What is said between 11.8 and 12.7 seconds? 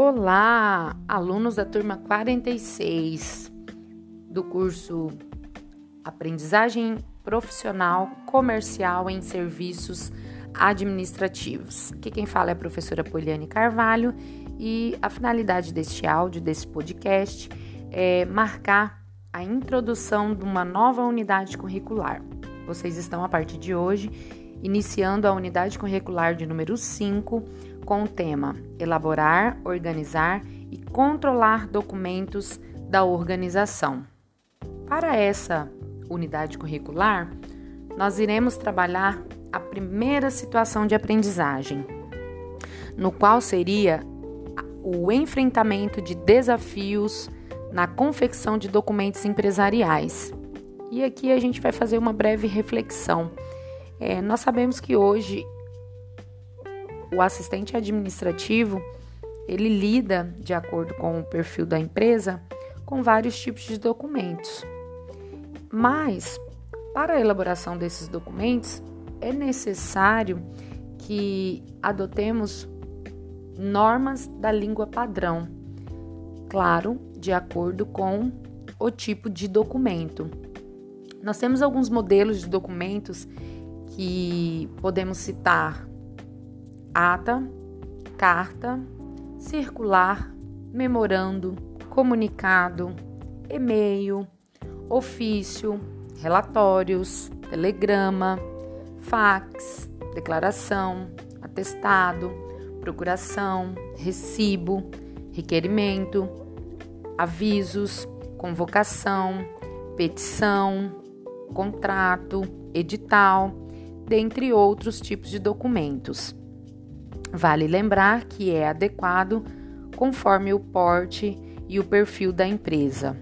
Aqui quem fala é a